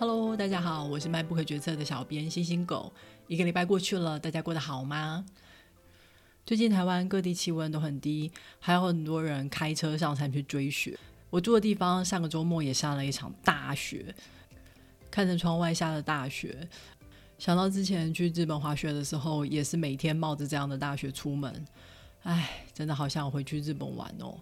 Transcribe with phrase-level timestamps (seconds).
[0.00, 2.92] Hello，大家好，我是迈不可决策的小编星星狗。
[3.26, 5.26] 一个礼拜过去了，大家过得好吗？
[6.46, 8.30] 最近台湾各地气温都很低，
[8.60, 10.96] 还有很多人开车上山去追雪。
[11.30, 14.14] 我住的地方上个周末也下了一场大雪，
[15.10, 16.68] 看着窗外下的大雪，
[17.36, 21.66] 想到之前去日本滑雪的时候，也是每天冒着这样的大雪出门，
[22.22, 24.38] 唉，真的好想回去日本玩哦。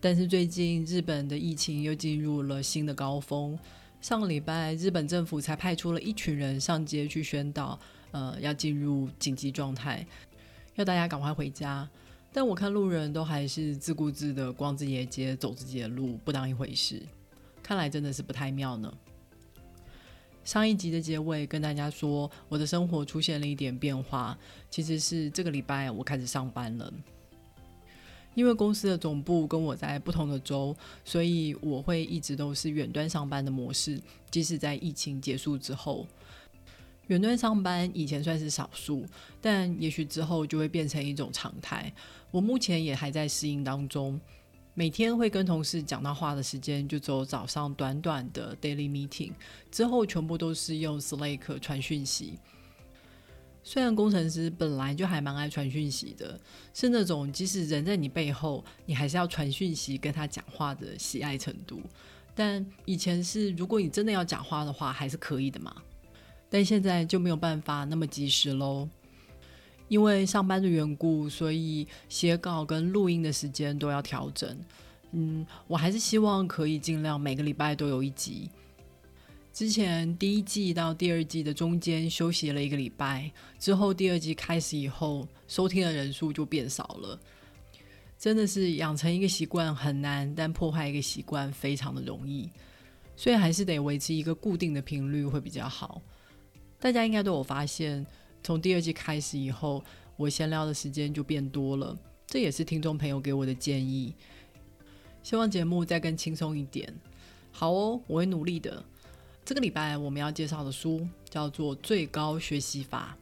[0.00, 3.58] 但是最近日本的疫情又进入了新的高峰。
[4.04, 10.06] 上个礼拜，日本政府才派出了一群人上街去宣导，呃，要进入紧急状态，
[10.74, 11.88] 要大家赶快回家。
[12.30, 17.00] 但我看路人都还是自顾自的逛自己的街，走自己的路，不当一回事。
[17.62, 18.92] 看来真的是不太妙呢。
[20.44, 24.36] 上一集的结尾跟大家说，我的生活出现了一点变化，
[24.68, 26.92] 其实是这个礼拜我开始上班了。
[28.34, 34.00] 因为公司的总部跟我在不同的州，所以我会一直都是远端上班的模式。
[34.30, 36.06] 即使在疫情结束之后，
[37.06, 39.06] 远端上班以前算是少数，
[39.40, 41.92] 但也许之后就会变成一种常态。
[42.30, 44.20] 我目前也还在适应当中，
[44.74, 49.30] 每天会跟同事讲到话的时间就只有早上短短的 daily meeting，
[49.70, 52.38] 之后全部都是用 Slack 传讯息。
[53.66, 56.38] 虽然工程师本来就还蛮爱传讯息的，
[56.74, 61.80] 是那种即使人在你背后，你还是要传讯息跟他讲话的喜爱程度。
[62.34, 65.74] 但以前是，如果你真的要讲话的话，还是可以的嘛。
[66.50, 68.88] 但现在就没有办法那么及时喽，
[69.88, 74.56] 因为上班的缘故，所以写稿跟录音的时间都要调整。
[75.12, 78.50] 嗯，我还是希望可以尽量每个礼拜都有一集。
[79.54, 87.16] 之前第一季到第二季的中间休息了一个礼拜，之后第二季开始以后，收听的人数就变少了。
[88.18, 92.50] 真的是养成一个习惯很难，但破坏一个习惯非常的容易，
[93.14, 96.02] 所以还是得维持一个固定的频率会比较好。
[96.80, 98.04] 大家应该都有发现，
[98.42, 99.84] 从第二季开始以后，
[100.16, 104.16] 我闲聊的时间就变多了，这也是听众朋友给我的建议。
[105.22, 106.92] 希望节目再更轻松一点。
[107.52, 108.84] 好哦，我会努力的。
[109.44, 113.16] 这个礼拜我们要介绍的书叫做《最高学习法》。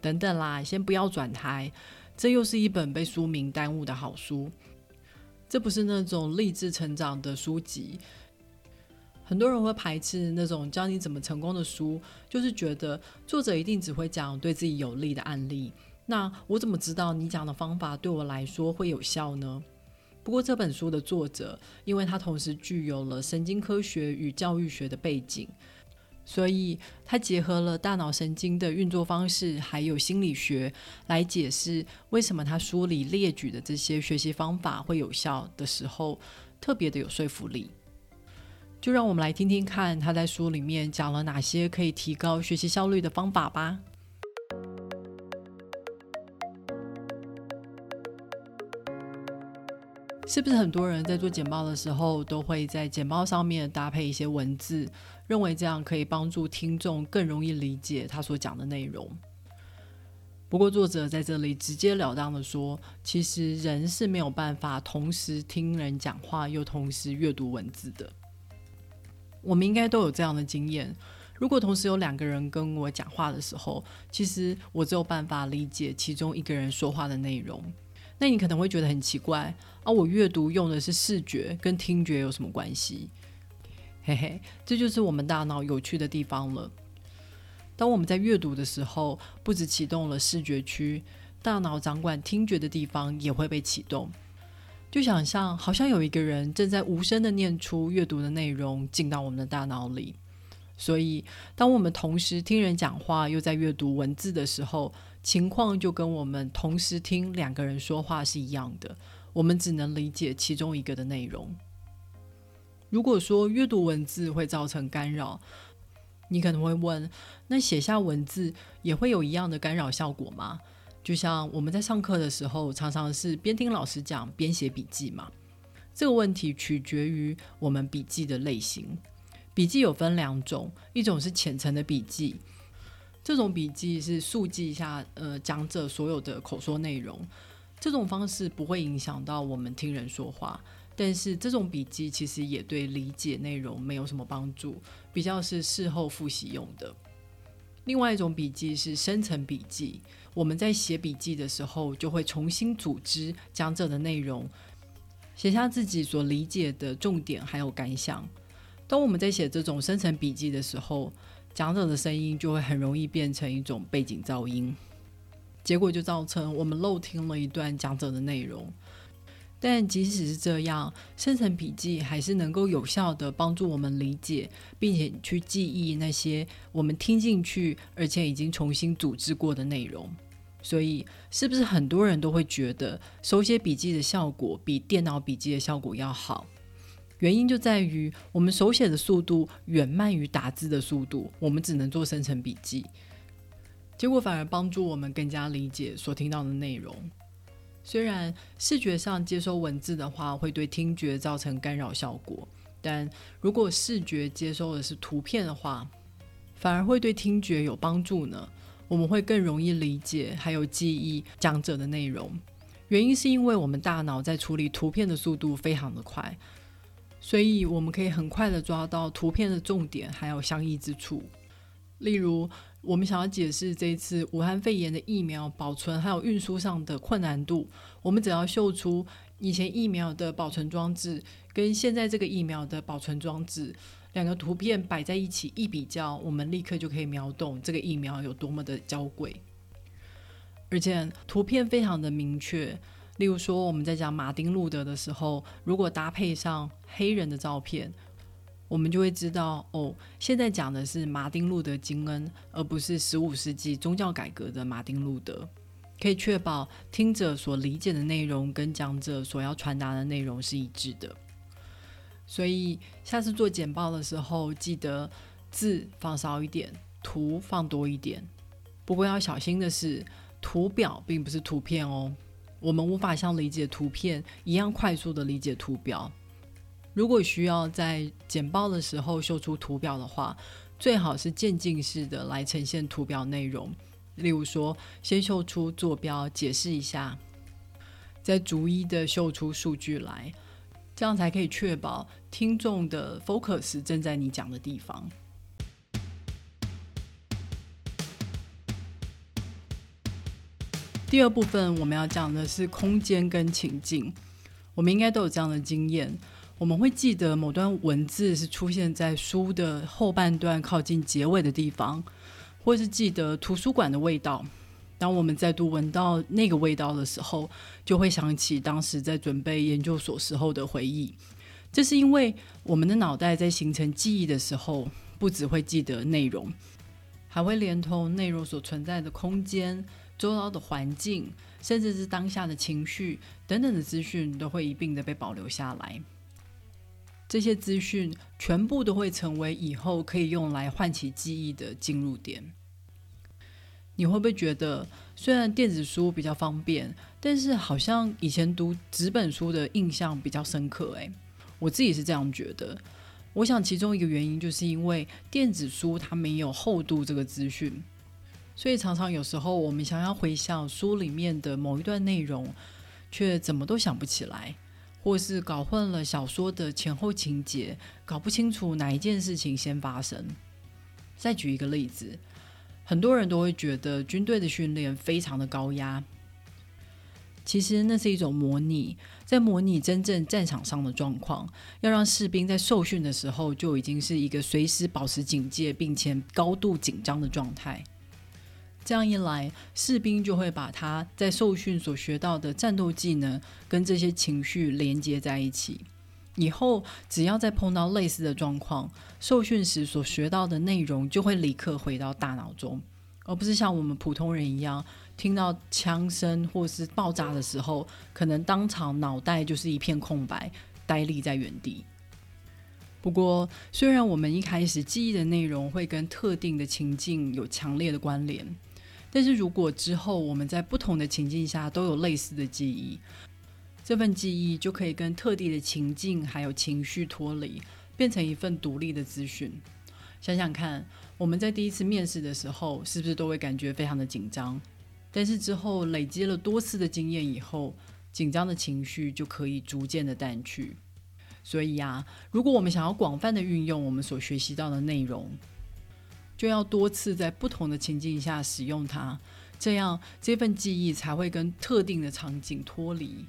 [0.00, 1.70] 等等啦，先不要转台，
[2.16, 4.50] 这又是一本被书名耽误的好书。
[5.48, 7.98] 这不是那种励志成长的书籍。
[9.22, 15.72] 很多人会排斥那种教你怎么成功的书，就是觉得作者一定只会讲对自己有利的案例。
[16.04, 19.62] 那我怎么知道你讲的方法对我来说会有效呢？
[20.24, 25.46] 不过这本书的作者，因为他同时具有了神经科学与教育学的背景，
[26.24, 30.72] 所以他结合了大脑神经的运作方式，还有心理学
[31.08, 36.18] 来解释为什么他书里列举的这些学习方法会有效的时候，
[36.58, 37.70] 特别的有说服力。
[38.80, 43.78] 就让我们来听听看他在书里面讲了哪些可以提高学习效率的方法吧。
[50.26, 54.88] 是不是很多人在做简报的时候，都会在简报上面搭配一些文字，
[55.26, 59.08] 认为这样可以帮助听众更容易理解他所讲的内容？
[60.48, 68.10] 不过作者在这里直截了当的说，其实人是没有办法同时听人讲话又同时阅读文字的。
[69.42, 70.94] 我们应该都有这样的经验：
[71.38, 77.62] 如果同时有两个人跟我讲话的时候，其实我只有办法理解其中一个人说话的内容。
[78.24, 79.92] 那你可能会觉得很奇怪啊！
[79.92, 83.10] 我阅读用的是视觉，跟听觉有什么关系？
[84.02, 86.70] 嘿嘿，这就是我们大脑有趣的地方了。
[87.76, 91.02] 当我们在阅读的时候，不止启动了视觉区，
[91.42, 94.10] 大脑掌管听觉的地方也会被启动。
[94.90, 100.14] 就想象，好像有一个人正在无声的念出阅读的内容进到我们的大脑里。
[100.78, 101.22] 所以，
[101.54, 108.96] 当我们同时听人讲话，又在阅读文字的时候，情况就跟我们同时听两个人说话是一样的。
[109.32, 111.52] 我们只能理解其中一个的内容。
[112.90, 115.40] 如果说阅读文字会造成干扰，
[116.28, 117.10] 你可能会问：
[117.48, 120.60] 那写下文字也会有一样的干扰效果吗？
[121.02, 125.32] 就像我们在上课的时候，常常是边听老师讲边写笔记嘛。
[125.92, 128.96] 这个问题取决于我们笔记的类型。
[129.52, 132.36] 笔记有分两种，一种是浅层的笔记，
[133.24, 137.26] 这种笔记是速记一下呃讲者所有的口说内容，
[137.80, 140.62] 这种方式不会影响到我们听人说话，
[140.94, 144.76] 但是这种笔记其实也对理解内容没有什么帮助，
[145.10, 146.94] 比较是事后复习用的。
[147.86, 150.02] 另外一种笔记是深层笔记，
[150.34, 154.46] 我们在写笔记的时候就会重新组织讲者的内容，
[155.34, 158.26] 写下自己所理解的重点还有感想。
[158.86, 161.10] 当我们在写这种生成笔记的时候，
[161.54, 164.74] 讲者的声音就会很容易变成一种背景噪音，
[165.62, 168.70] 结果就造成我们漏听了一段讲者的内容。
[169.60, 180.10] 但即使是这样，生成笔记还是能够有效的帮助我们理解，并且去记忆那些我们听进去而且已经重新组织过的内容。
[180.60, 186.44] 所以，是不是很多人都会觉得手写笔记的效果比电脑笔记的效果要好？
[187.18, 192.84] 原因就在于我们手写的速度远慢于打字的速度，我们只能做生成笔记，
[193.96, 196.94] 结果反而帮助我们更加理解所听到的内容。
[197.82, 202.48] 虽然视觉上接收文字的话会对听觉造成干扰效果，
[202.80, 203.08] 但
[203.40, 205.86] 如果视觉接收的是图片的话，
[206.54, 208.48] 反而会对听觉有帮助呢。
[208.86, 212.30] 我们会更容易理解还有记忆讲者的内容。
[212.88, 216.36] 原因是因为我们大脑在处理图片的速度非常的快，
[217.24, 221.22] 所以我们可以很快的抓到图片的重点还有相异之处，
[222.00, 222.50] 例如。
[222.86, 227.66] 我们想要解释这一次武汉肺炎的疫苗保存还有运输上的困难度，
[228.02, 229.06] 我们只要秀出
[229.38, 231.22] 以前疫苗的保存装置
[231.54, 233.74] 跟现在这个疫苗的保存装置
[234.12, 239.40] 两个图片摆在一起一比较，我们立刻就可以秒懂这个疫苗有多么的娇贵，
[240.68, 242.78] 而且图片非常的明确。
[243.16, 247.92] 例如说我们在讲马丁路德的时候，如果搭配上黑人的照片。
[248.66, 255.46] 我们就会知道哦，现在讲的是马丁路德金恩，而不是十五世纪宗教改革的马丁路德，
[256.00, 261.14] 可以确保听者所理解的内容跟讲者所要传达的内容是一致的。
[262.26, 265.08] 所以下次做简报的时候，记得
[265.50, 268.26] 字放少一点，图放多一点。
[268.84, 270.04] 不过要小心的是，
[270.40, 272.12] 图表并不是图片哦，
[272.64, 276.10] 我们无法像理解图片一样快速的理解图表。
[276.94, 280.34] 如果需要在简报的时候秀出图表的话，
[280.78, 283.70] 最好是渐进式的来呈现图表内容。
[284.14, 287.18] 例如说，先秀出坐标，解释一下，
[288.22, 290.32] 再逐一的秀出数据来，
[290.96, 295.06] 这样才可以确保听众的 focus 正在你讲的地方。
[301.14, 304.12] 第二部分我们要讲的是空间跟情境，
[304.74, 306.12] 我们应该都有这样的经验。
[306.58, 312.02] 我们会记得某段文字是出现在书的后半段靠近结尾的地方，
[312.64, 314.44] 或是记得图书馆的味道。
[314.98, 317.48] 当我们再度闻到那个味道的时候，
[317.84, 321.14] 就会想起当时在准备研究所时候的回忆。
[321.70, 324.88] 这是因为我们的脑袋在形成记忆的时候，
[325.20, 326.52] 不只会记得内容，
[327.28, 329.84] 还会连同内容所存在的空间、
[330.18, 336.00] 周遭的环境，甚至是当下的情绪等等的资讯，都会一并的被保留下来。
[337.28, 342.52] 这些资讯全部都会成为以后可以用来唤起记忆的进入点。
[343.96, 350.94] 你会不会觉得，虽然电子书比较方便，但是好像以前读纸本书的印象比较深刻？
[350.94, 351.12] 诶，
[351.58, 352.76] 我自己是这样觉得。
[353.32, 357.82] 我想其中一个原因就是因为电子书它没有厚度这个资讯，
[358.56, 362.54] 所以常常有时候我们想要回想书里面的某一段内容，
[363.10, 364.54] 却怎么都想不起来。
[365.02, 370.24] 或是搞混了小说的前后情节，搞不清楚哪一件事情先发生。
[371.14, 372.18] 再举一个例子，
[372.84, 376.02] 很多人都会觉得军队的训练非常的高压，
[377.44, 378.96] 其实那是一种模拟，
[379.26, 381.46] 在模拟真正战场上的状况，
[381.82, 387.84] 要让士兵在受训的时候就已经是一个随时保持警戒并且高度紧张的状态。
[388.84, 395.80] 这样一来，士兵就会把他在受训所学到的战斗技能跟这些情绪连接在一起。
[396.36, 402.80] 以后只要再碰到类似的状况，受训时所学到的内容就会立刻回到大脑中，
[403.24, 404.84] 而不是像我们普通人一样，
[405.16, 410.50] 听到枪声或是爆炸的时候，可能当场脑袋就是一片空白，
[410.86, 411.84] 呆立在原地。
[413.00, 418.44] 不过，虽然我们一开始记忆的内容会跟特定的情境有强烈的关联。
[419.14, 422.98] 但是如果之后我们在不同的情境下都有类似的记忆，
[423.84, 427.62] 这份记忆就可以跟特定的情境还有情绪脱离，
[427.96, 429.52] 变成一份独立的资讯。
[430.20, 430.84] 想想看，
[431.16, 434.60] 我们在第一次面试的时候，是不是都会感觉非常的紧张？
[435.12, 437.72] 但是之后累积了多次的经验以后，
[438.10, 440.76] 紧张的情绪就可以逐渐的淡去。
[441.44, 445.30] 所以啊，如果我们想要广泛的运用我们所学习到的内容，
[446.44, 449.18] 就要多次在不同的情境下使用它，
[449.58, 453.24] 这样这份记忆才会跟特定的场景脱离，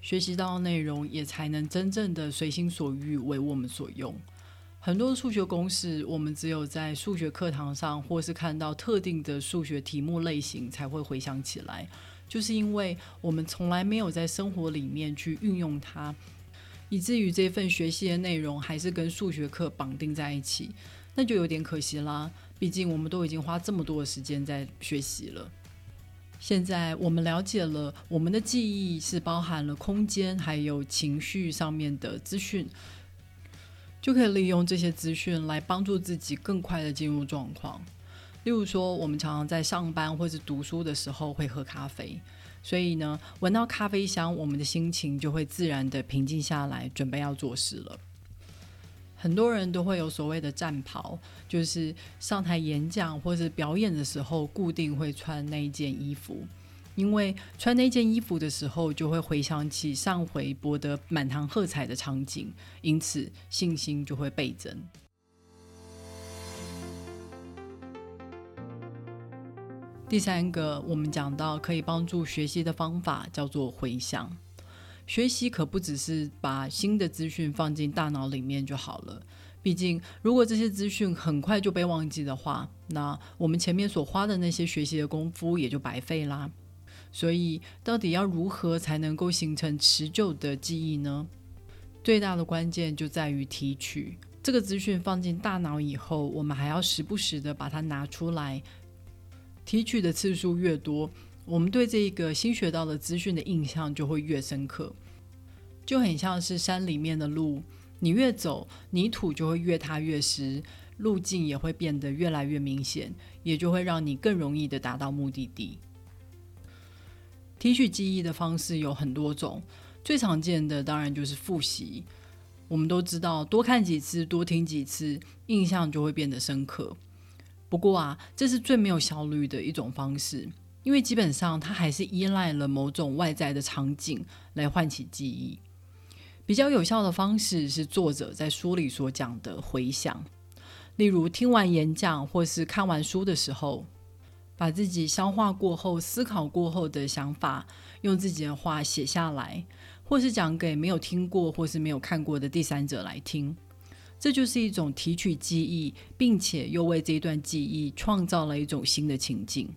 [0.00, 4.14] 学习到内容也才能真正的随心所欲为我们所用。
[4.78, 11.88] 很多数学公式，我们只有在数学课堂上，或是看到特定的数学题目类型才会回想起来，
[12.28, 16.14] 就是因为我们从来没有在生活里面去运用它，
[16.88, 20.70] 以至于这份学习的内容还是跟数学课绑定在一起，
[21.14, 22.30] 那就有点可惜啦。
[22.58, 25.50] 毕竟我们都已经花这么多的时间在学习了。
[26.40, 32.68] 现在我们了解了，我们的记忆是包含了空间还有情绪上面的资讯。
[34.00, 37.84] 就可以利用这些资讯来帮助自己更快的进入状况。
[38.44, 42.18] 例如说，我们常常在上班或者读书的时候会喝咖啡，
[42.62, 47.98] 所以呢，闻到咖啡香，我们的心情就会自然的平静下来，准备要做事了。
[49.20, 56.46] 很多人都会有所谓的战袍，就是上台演讲或者表演的时候，固定会穿那一件衣服。
[56.94, 64.76] 因为穿那件衣服的时候，就会回想起上回博得满堂喝彩的场景，因此信心就会倍增。
[70.08, 74.34] 第三个，我们讲到可以帮助学习的方法叫做回想。
[75.08, 79.20] 学习可不只是把新的资讯放进大脑里面就好了，
[79.62, 86.50] 毕竟如果这些资讯很快就被忘记的话，那我们前面所花的那些学习的功夫也就白费啦。
[87.10, 91.26] 所以，到底要如何才能够形成持久的记忆呢？
[92.04, 98.62] 最大的关键就在于提取这个资讯放进大脑以后，我们还要时不时的把它拿出来。
[99.64, 101.10] 提取的次数越多，
[101.48, 104.94] 我们对这个新学到的资讯的印象就会越深刻。
[105.86, 107.62] 就很像是山里面的路，
[108.00, 110.62] 你越走，泥土就会越踏越湿，
[110.98, 115.78] 路径也会变得越来越明显，也就会让你更容易的达到目的地。
[117.58, 119.62] 提取记忆的方式有很多种，
[120.04, 122.04] 最常见的当然就是复习。
[122.68, 126.94] 我们都知道，多看几次、多听几次，印象就会变得深刻。
[127.70, 130.46] 不过啊，这是最没有效率的一种方式，
[130.82, 135.58] 因为基本上它还是依赖了某种外在的场景来唤起记忆。
[136.46, 140.24] 比较有效的方式是作者在书里所讲的回想，
[140.96, 143.86] 例如听完演讲或是看完书的时候。
[144.60, 147.64] 把自己消化过后、思考过后的想法，
[148.00, 149.64] 用自己的话写下来，
[150.02, 153.56] 或是讲给没有听过或是没有看过的第三者来听，
[154.18, 159.68] 这就是一种提取记忆，并且又为这段记忆创造了一种新的情境。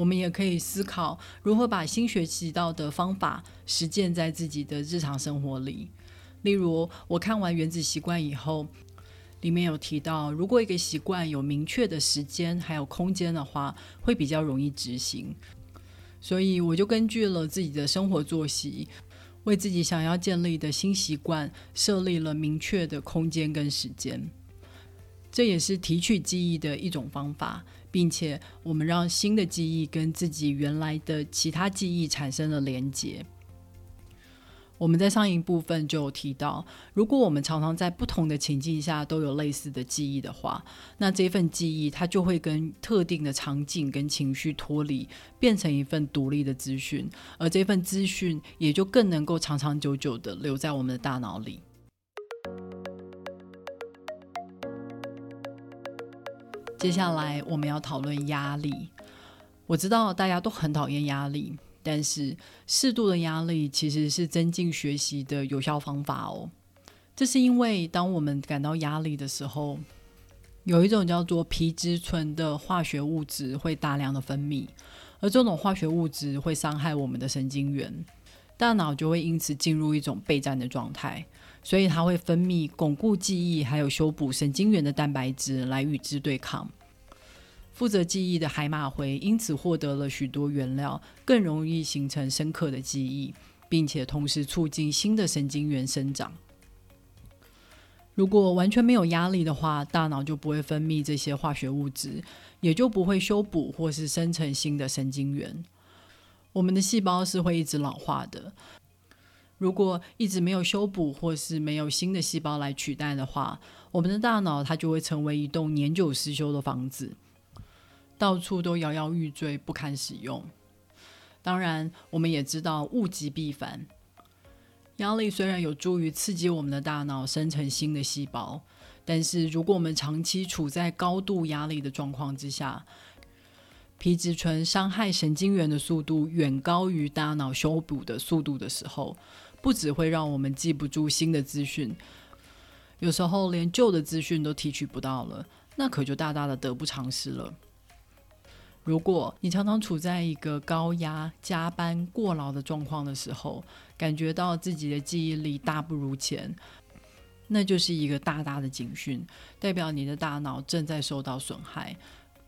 [0.00, 5.90] 我们也可以思考如何把新学习到的方法实践在自己的日常生活里。
[6.40, 8.66] 例如，我看完《原子习惯》以后。
[9.42, 15.34] 里面有提到，如果一个习惯有明确的时间还有空间的话，会比较容易执行。
[16.20, 18.86] 所以我就根据了自己的生活作息，
[19.44, 24.30] 为自己想要建立的新习惯设立了明确的空间跟时间。
[25.32, 33.24] 这也是提取记忆的一种方法，并且我们让新的记忆跟自己原来的其他记忆产生了连结。
[34.78, 40.64] 我们在上一部分就有提到，如果我们常常在不同的情境下都有类似的记忆的话，
[40.96, 45.06] 那这份记忆它就会跟特定的场景跟情绪脱离，
[45.38, 47.06] 变成一份独立的资讯，
[47.36, 51.60] 而这份资讯也就更能够长长久久的留在我们的大脑里。
[56.80, 58.88] 接下来我们要讨论压力，
[59.66, 61.54] 我知道大家都很讨厌压力。
[61.82, 62.34] 但是
[62.66, 66.48] 适度的压力其实是增进学习的有效方法哦。
[67.14, 69.78] 这是因为当我们感到压力的时候，
[70.64, 74.66] 有一种叫做皮质醇的化学物质会大量的分泌，
[75.20, 77.92] 而这种化学物质会伤害我们的神经元，
[78.56, 81.26] 大脑就会因此进入一种备战的状态，
[81.62, 86.68] 所以它会分泌巩固记忆还有修补神经元的蛋白质来与之对抗。
[87.72, 93.32] 负责记忆的海马回因此获得了许多原料，更容易形成深刻的记忆，
[93.68, 96.32] 并且同时促进新的神经元生长。
[98.14, 102.22] 如果完全没有压力的话，大脑就不会分泌这些化学物质，
[102.60, 105.64] 也就不会修补或是生成新的神经元。
[106.52, 108.52] 我们的细胞是会一直老化的。
[109.60, 117.12] 如果一直没有修补或是没有新的细胞来取代的话，我们的大脑它就会成为一栋年久失修的房子。
[118.16, 120.42] 到处都摇摇欲坠，不堪使用。
[121.42, 123.86] 当然，我们也知道物极必反。
[124.96, 128.62] 压力虽然有助于刺激我们的大脑生成新的细胞，
[129.04, 132.86] 但是如果我们长期处在高度压力的状况之下，
[133.98, 139.14] 皮质醇伤害神经元的速度远高于大脑修补的速度的时候，
[139.62, 141.94] 不只会让我们记不住新的资讯，
[142.98, 147.52] 有时候连旧的资讯都提取不到了，那可就大大的得不偿失了。
[148.82, 153.62] 如果你常常处在一个高压、加班、过劳的状况的时候，
[153.96, 156.54] 感觉到自己的记忆力大不如前，
[157.46, 159.24] 那就是一个大大的警讯，
[159.58, 161.94] 代表你的大脑正在受到损害，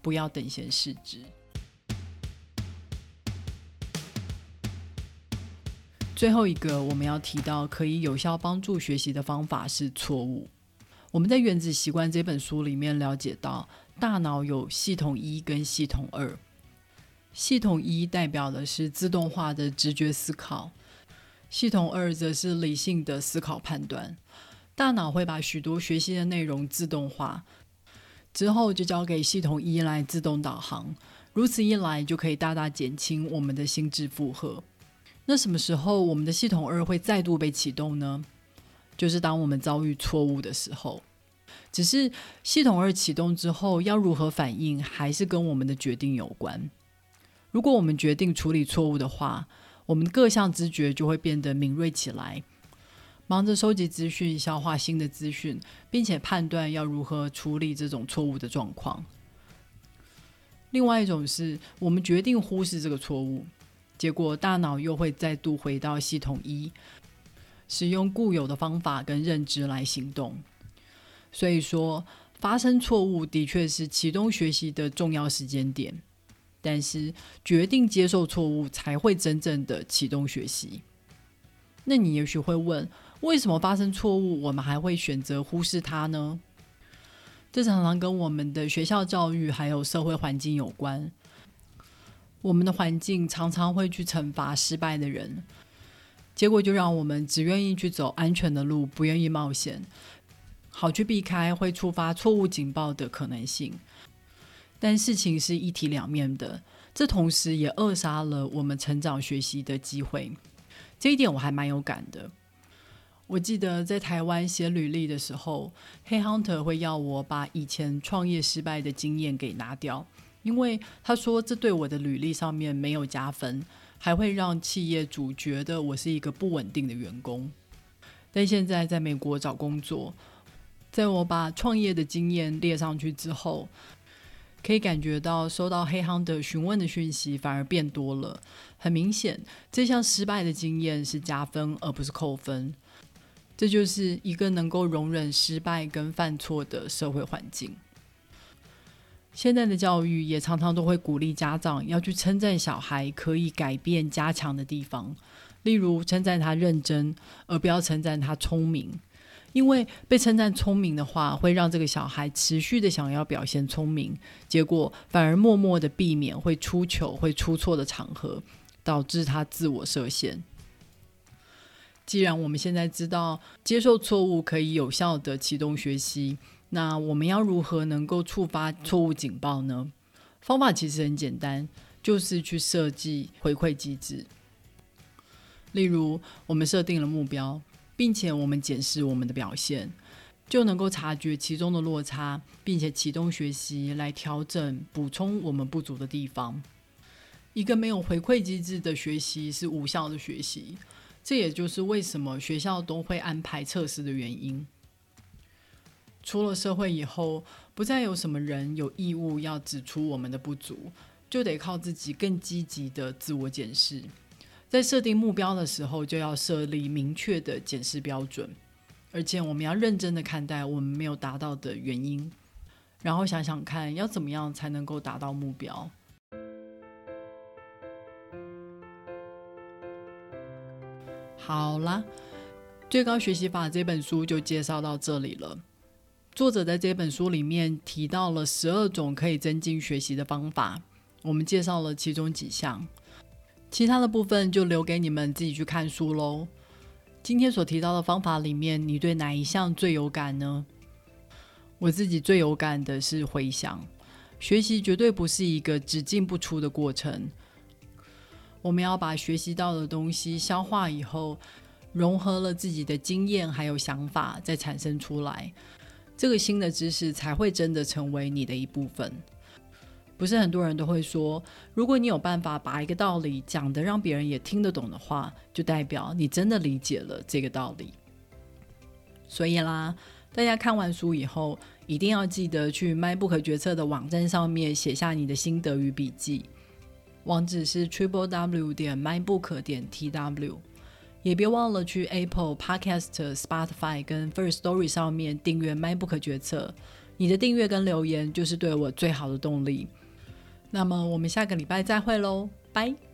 [0.01, 1.19] 不要等闲视之。
[6.23, 10.49] 最后一个我们要提到可以有效帮助学习的方法是错误。
[11.11, 16.39] 我们在《原子习惯》这本书里面了解到，大脑有系统一跟系统二。
[17.33, 20.71] 系统一代表的是自动化的直觉思考，
[21.51, 24.17] 系统二则是理性的思考判断。
[24.77, 27.43] 大脑会把许多学习的内容自动化，
[28.33, 30.95] 之后就交给系统一来自动导航。
[31.33, 34.63] 如此一来，就可以大大减轻我们的心智负荷。
[35.27, 38.25] 那什么时候我们的系统二会再度被启动呢？
[38.97, 41.03] 就是当我们遭遇错误的时候。
[41.71, 42.11] 只是
[42.43, 46.71] 系统二启动之后要如何反应，还是跟我们的决定有关。
[47.51, 49.47] 如果我们决定处理错误的话，
[49.87, 52.43] 我们各项知觉就会变得敏锐起来，
[53.27, 55.59] 忙着收集资讯、消化新的资讯，
[55.91, 59.05] 并且判断要如何处理这种错误的状况。
[60.71, 63.47] 另外一种是我们决定忽视这个错误。
[63.99, 66.73] 结果，大脑又会再度回到系统一，
[67.69, 70.37] 使用固有的方法跟认知来行动。
[71.31, 75.95] 所以说，发生错误的确是启动学习的重要时间点，
[76.61, 80.83] 但是决定接受错误才会真正的启动学习。
[81.85, 82.89] 那你也许会问，
[83.21, 86.41] 为什么发生错误，我们还会选择忽视它呢？
[87.53, 91.11] 这常常跟我们的学校教育还有社会环境有关。
[92.43, 95.43] 我们的环境常常会去惩罚失败的人，
[96.35, 99.81] 结果就让我们只愿意去走安全的路，不愿意冒险，
[100.71, 103.73] 好去避开会触发错误警报的可能性。
[104.81, 106.61] 但事情是一体两面的，
[106.93, 110.33] 这同时也扼杀了我们成长学习的机会。
[110.99, 112.29] 这一点我还蛮有感的。
[113.29, 115.73] 我记得在台湾写履历的时候，
[116.05, 120.05] 黑 hunter 会要我把以前创业失败的经验给拿掉。
[120.43, 123.65] 因为他说这对我的履历上面没有加分，
[123.99, 127.51] 还会让企业主觉得我是一个不稳定的员工。
[128.33, 130.13] 但现在在美国找工作，
[130.91, 133.69] 在我把创业的经验列上去之后，
[134.63, 138.41] 可以感觉到收到黑行的询问的讯息反而变多了。
[138.79, 142.75] 很明显，这项失败的经验是加分而不是扣分。
[143.57, 147.77] 这就是一个能够容忍失败跟犯错的社会环境。
[149.35, 155.17] 现在的教育也常常都会鼓励家长要去称赞小孩可以改变、加强的地方，
[155.63, 157.17] 例如称赞他认真，
[157.47, 159.01] 而不要称赞他聪明。
[159.55, 164.17] 因为被称赞聪明的话，会让这个小孩持续的想要表现聪明，
[164.49, 168.43] 结果反而默默的避免会出糗、会出错的场合，
[168.85, 170.43] 导致他自我设限。
[172.05, 176.37] 既然我们现在知道接受错误可以有效的启动学习。
[176.75, 179.93] 那我们要如何能够触发错误警报呢？
[180.41, 181.69] 方法其实很简单，
[182.03, 184.25] 就是去设计回馈机制。
[185.73, 187.61] 例如，我们设定了目标，
[187.95, 189.93] 并且我们检视我们的表现，
[190.49, 196.63] 就能够察觉其中的落差，并且启动学习来调整、补充我们不足的地方。
[197.53, 200.79] 一个没有回馈机制的学习是无效的学习，
[201.23, 204.67] 这也就是为什么学校都会安排测试的原因。
[206.23, 210.93] 出了社会以后，不再有什么人有义务要指出我们的不足，
[211.29, 214.03] 就得靠自己更积极的自我检视。
[214.69, 218.49] 在设定目标的时候，就要设立明确的检视标准，
[219.13, 222.33] 而且我们要认真的看待我们没有达到的原因，
[223.03, 225.91] 然后想想看要怎么样才能够达到目标。
[231.37, 232.05] 好啦，
[232.89, 235.59] 《最高学习法》这本书就介绍到这里了。
[236.35, 240.81] 作者在这本书里面提到了十二种可以增进学习的方法，
[241.21, 242.87] 我们介绍了其中几项，
[243.71, 246.49] 其他的部分就留给你们自己去看书喽。
[247.23, 250.65] 今天所提到的方法里面，你对哪一项最有感呢？
[251.79, 253.87] 我自己最有感的是回想，
[254.41, 257.29] 学习绝对不是一个只进不出的过程，
[258.63, 261.39] 我们要把学习到的东西消化以后，
[261.93, 265.53] 融合了自己的经验还有想法，再产生出来。
[266.23, 269.13] 这个新的知识才会真的成为你的一部分。
[270.17, 271.43] 不是很多人都会说，
[271.75, 277.93] 如果你有办法把一个道理讲得让别人也听得懂的话，就代表你真的理解了这个道理。
[279.27, 279.93] 所以啦，
[280.33, 281.59] 大家看完书以后，
[281.89, 286.45] 一定要记得去 MyBook 决策的网站上面写下你的心得与笔记。
[287.25, 290.55] 网址是 triple w 点 mybook 点 tw，
[291.23, 296.75] 也别忘了去 Apple Podcast、Spotify 跟 First Story 上面订阅 MyBook 决策。
[297.17, 299.87] 你的订阅跟留言就是对我最好的动力。
[300.71, 303.12] 那么我们下个礼拜再会喽，拜。